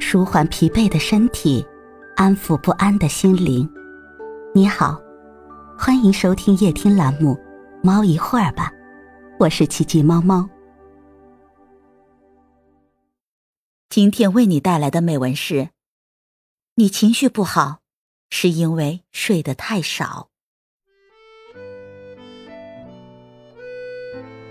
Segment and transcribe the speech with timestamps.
[0.00, 1.66] 舒缓疲惫的身体，
[2.16, 3.68] 安抚不安的心灵。
[4.54, 5.00] 你好，
[5.78, 7.34] 欢迎收听夜听栏目
[7.82, 8.70] 《猫一会儿吧》，
[9.38, 10.48] 我是奇迹猫猫。
[13.90, 15.70] 今天为你带来的美文是：
[16.76, 17.80] 你情绪不好，
[18.30, 20.28] 是因为睡得太少。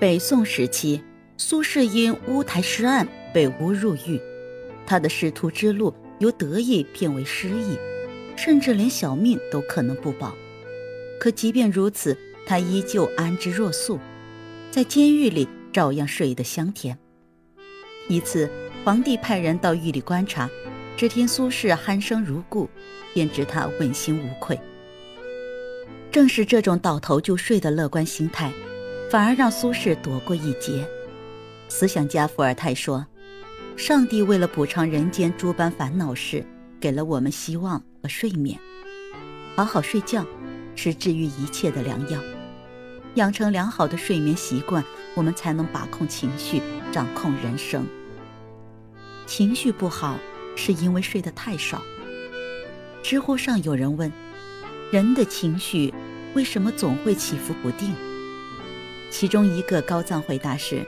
[0.00, 1.02] 北宋时期，
[1.36, 4.20] 苏轼因乌台诗案被诬入狱。
[4.88, 7.76] 他的仕途之路由得意变为失意，
[8.38, 10.34] 甚至连小命都可能不保。
[11.20, 12.16] 可即便如此，
[12.46, 13.98] 他依旧安之若素，
[14.70, 16.98] 在监狱里照样睡得香甜。
[18.08, 18.50] 一次，
[18.82, 20.48] 皇帝派人到狱里观察，
[20.96, 22.66] 只听苏轼鼾声如故，
[23.12, 24.58] 便知他问心无愧。
[26.10, 28.50] 正是这种倒头就睡的乐观心态，
[29.10, 30.88] 反而让苏轼躲过一劫。
[31.68, 33.04] 思想家伏尔泰说。
[33.78, 36.44] 上帝为了补偿人间诸般烦恼事，
[36.80, 38.58] 给了我们希望和睡眠。
[39.54, 40.26] 好好睡觉，
[40.74, 42.20] 是治愈一切的良药。
[43.14, 44.82] 养成良好的睡眠习惯，
[45.14, 47.86] 我们才能把控情绪，掌控人生。
[49.26, 50.18] 情绪不好，
[50.56, 51.80] 是因为睡得太少。
[53.04, 54.12] 知乎上有人问：
[54.90, 55.94] 人的情绪
[56.34, 57.94] 为什么总会起伏不定？
[59.12, 60.84] 其中一个高赞回答是。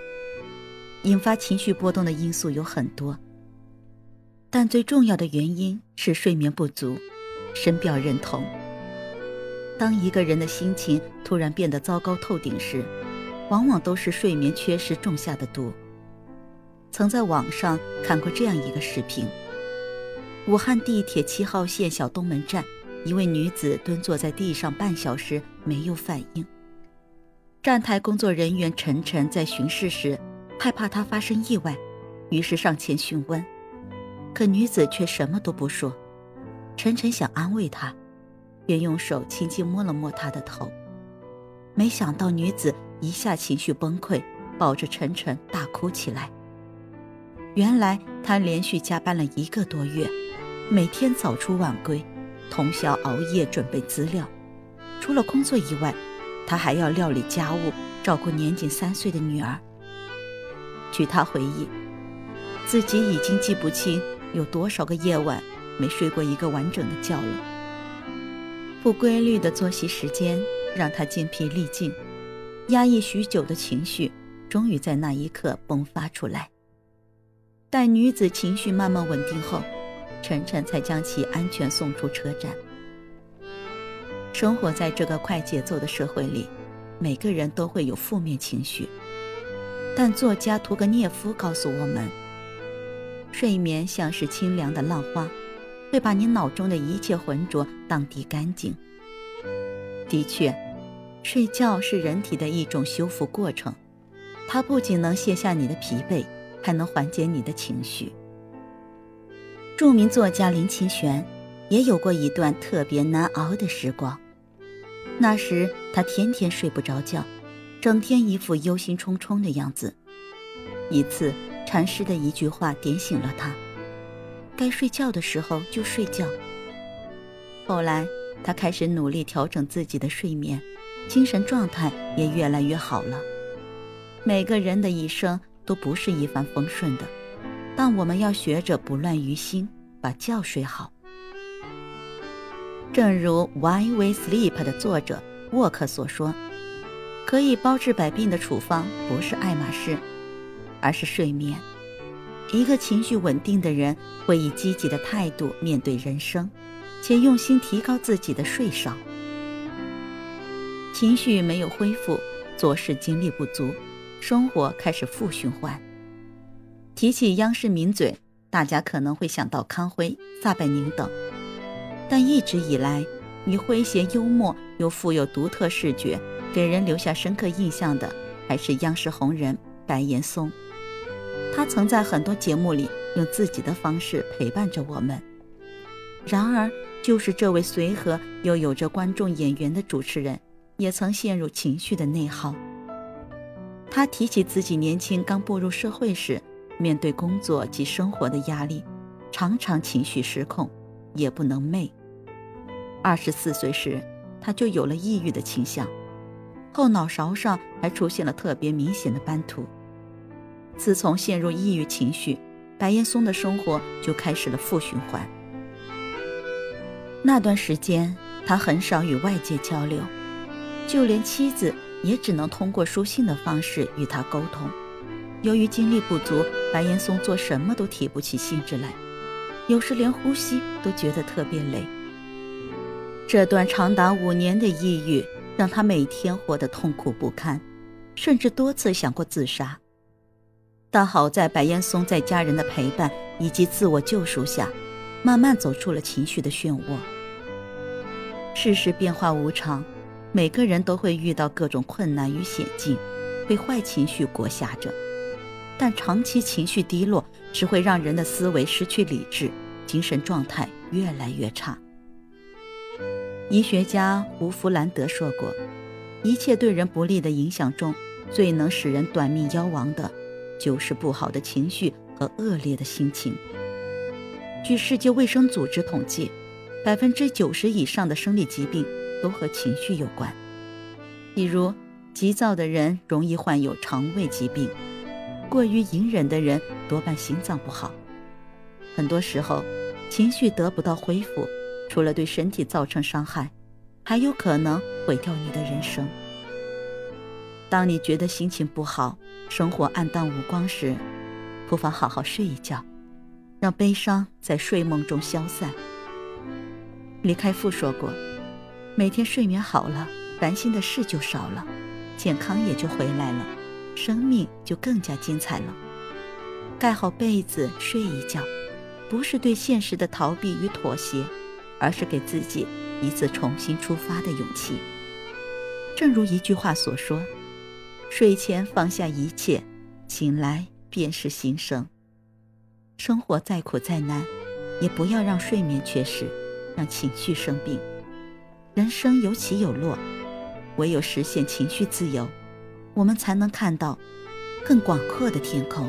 [1.04, 3.18] 引发情绪波动的因素有很多，
[4.50, 6.98] 但最重要的原因是睡眠不足。
[7.52, 8.44] 深表认同。
[9.76, 12.84] 当一个人的心情突然变得糟糕透顶时，
[13.48, 15.72] 往往都是睡眠缺失种下的毒。
[16.92, 19.26] 曾在网上看过这样一个视频：
[20.46, 22.64] 武汉地铁七号线小东门站，
[23.04, 26.46] 一位女子蹲坐在地上半小时没有反应。
[27.64, 30.16] 站台工作人员晨晨在巡视时。
[30.62, 31.74] 害怕她发生意外，
[32.28, 33.42] 于是上前询问，
[34.34, 35.96] 可女子却什么都不说。
[36.76, 37.94] 晨晨想安慰她，
[38.66, 40.70] 便用手轻轻摸了摸她的头，
[41.74, 44.22] 没想到女子一下情绪崩溃，
[44.58, 46.30] 抱着晨晨大哭起来。
[47.54, 50.06] 原来她连续加班了一个多月，
[50.68, 52.04] 每天早出晚归，
[52.50, 54.28] 通宵熬夜准备资料。
[55.00, 55.94] 除了工作以外，
[56.46, 57.72] 她还要料理家务，
[58.02, 59.58] 照顾年仅三岁的女儿。
[60.92, 61.68] 据他回忆，
[62.66, 64.00] 自己已经记不清
[64.32, 65.42] 有多少个夜晚
[65.78, 67.38] 没睡过一个完整的觉了。
[68.82, 70.40] 不规律的作息时间
[70.74, 71.92] 让他精疲力尽，
[72.68, 74.10] 压抑许久的情绪
[74.48, 76.48] 终于在那一刻迸发出来。
[77.68, 79.62] 待女子情绪慢慢稳定后，
[80.22, 82.50] 晨晨才将其安全送出车站。
[84.32, 86.48] 生活在这个快节奏的社会里，
[86.98, 88.88] 每个人都会有负面情绪。
[89.96, 92.08] 但作家屠格涅夫告诉我们，
[93.32, 95.28] 睡眠像是清凉的浪花，
[95.92, 98.74] 会把你脑中的一切浑浊荡涤干净。
[100.08, 100.54] 的确，
[101.22, 103.74] 睡觉是人体的一种修复过程，
[104.48, 106.24] 它不仅能卸下你的疲惫，
[106.62, 108.12] 还能缓解你的情绪。
[109.76, 111.24] 著名作家林清玄
[111.68, 114.18] 也有过一段特别难熬的时光，
[115.18, 117.22] 那时他天天睡不着觉。
[117.80, 119.96] 整天一副忧心忡忡的样子。
[120.90, 121.32] 一次，
[121.66, 123.50] 禅师的一句话点醒了他：
[124.54, 126.26] 该睡觉的时候就睡觉。
[127.66, 128.06] 后来，
[128.44, 130.60] 他开始努力调整自己的睡眠，
[131.08, 133.18] 精神状态也越来越好了。
[134.24, 137.08] 每个人的一生都不是一帆风顺的，
[137.74, 139.66] 但我们要学着不乱于心，
[140.02, 140.92] 把觉睡好。
[142.92, 146.34] 正如《Why We Sleep》的作者沃克所说。
[147.30, 149.96] 可以包治百病的处方不是爱马仕，
[150.80, 151.56] 而是睡眠。
[152.52, 153.96] 一个情绪稳定的人
[154.26, 156.50] 会以积极的态度面对人生，
[157.00, 158.96] 且用心提高自己的睡少。
[160.92, 162.18] 情绪没有恢复，
[162.56, 163.72] 做事精力不足，
[164.20, 165.80] 生活开始负循环。
[166.96, 168.16] 提起央视名嘴，
[168.50, 171.08] 大家可能会想到康辉、撒贝宁等，
[172.08, 173.06] 但一直以来，
[173.44, 176.20] 你诙谐幽默又富有独特视觉。
[176.52, 178.12] 给人留下深刻印象的
[178.48, 179.56] 还是央视红人
[179.86, 180.50] 白岩松，
[181.54, 185.20] 他曾在很多节目里用自己的方式陪伴着我们。
[186.26, 186.70] 然而，
[187.02, 190.38] 就是这位随和又有着观众眼缘的主持人，
[190.76, 192.54] 也曾陷入情绪的内耗。
[193.90, 196.40] 他提起自己年轻刚步入社会时，
[196.78, 198.84] 面对工作及生活的压力，
[199.32, 200.70] 常常情绪失控，
[201.14, 201.90] 夜不能寐。
[203.02, 204.00] 二十四岁时，
[204.40, 205.88] 他就有了抑郁的倾向。
[206.72, 209.64] 后脑勺上还出现了特别明显的斑秃。
[210.76, 212.38] 自从陷入抑郁情绪，
[212.78, 215.26] 白岩松的生活就开始了负循环。
[217.22, 219.98] 那段时间，他很少与外界交流，
[220.86, 224.68] 就连妻子也只能通过书信的方式与他沟通。
[225.42, 228.92] 由于精力不足，白岩松做什么都提不起兴致来，
[229.68, 231.84] 有时连呼吸都觉得特别累。
[233.28, 235.24] 这段长达五年的抑郁，
[235.60, 237.60] 让他每天活得痛苦不堪，
[238.14, 239.78] 甚至多次想过自杀。
[240.90, 244.70] 但好在白岩松在家人的陪伴以及自我救赎下，
[245.22, 246.96] 慢慢走出了情绪的漩涡。
[248.54, 249.84] 世事变化无常，
[250.32, 252.96] 每个人都会遇到各种困难与险境，
[253.46, 254.90] 被坏情绪裹挟着。
[255.76, 257.22] 但长期情绪低落，
[257.52, 259.50] 只会让人的思维失去理智，
[259.86, 261.76] 精神状态越来越差。
[263.50, 265.52] 医学家胡弗兰德说过
[266.22, 267.92] ：“一切对人不利的影响中，
[268.30, 270.10] 最能使人短命夭亡的。”
[270.60, 273.34] 就是不好的情绪和恶劣的心情。
[274.62, 276.30] 据世界卫生组织统计，
[276.84, 278.84] 百分之九十以上的生理疾病
[279.22, 280.30] 都和情绪有关。
[281.34, 281.72] 比如，
[282.12, 284.68] 急躁的人容易患有肠胃疾病；
[285.48, 287.90] 过于隐忍的人多半心脏不好。
[288.94, 289.64] 很多时候，
[290.10, 291.48] 情绪得不到恢复，
[291.90, 293.50] 除了对身体造成伤害，
[294.04, 296.08] 还有可能毁掉你的人生。
[297.68, 300.94] 当你觉得心情不好，生活暗淡无光时，
[301.68, 302.80] 不妨好好睡一觉，
[303.58, 305.68] 让悲伤在睡梦中消散。
[307.22, 308.08] 李开复说过
[308.94, 310.06] ：“每天睡眠好了，
[310.38, 311.66] 烦心的事就少了，
[312.16, 313.44] 健康也就回来了，
[313.96, 315.74] 生命就更加精彩了。”
[316.78, 318.40] 盖好被子睡一觉，
[319.10, 321.22] 不是对现实的逃避与妥协，
[321.80, 322.66] 而是给自己
[323.02, 324.74] 一次重新出发的勇气。
[325.96, 327.20] 正如一句话所说。
[328.12, 329.62] 睡前放下一切，
[330.08, 331.86] 醒来便是新生。
[332.98, 334.24] 生活再苦再难，
[334.82, 336.26] 也不要让睡眠缺失，
[336.76, 337.78] 让情绪生病。
[338.74, 339.96] 人生有起有落，
[340.76, 342.26] 唯有实现情绪自由，
[342.94, 343.96] 我们才能看到
[344.64, 345.88] 更广阔的天空。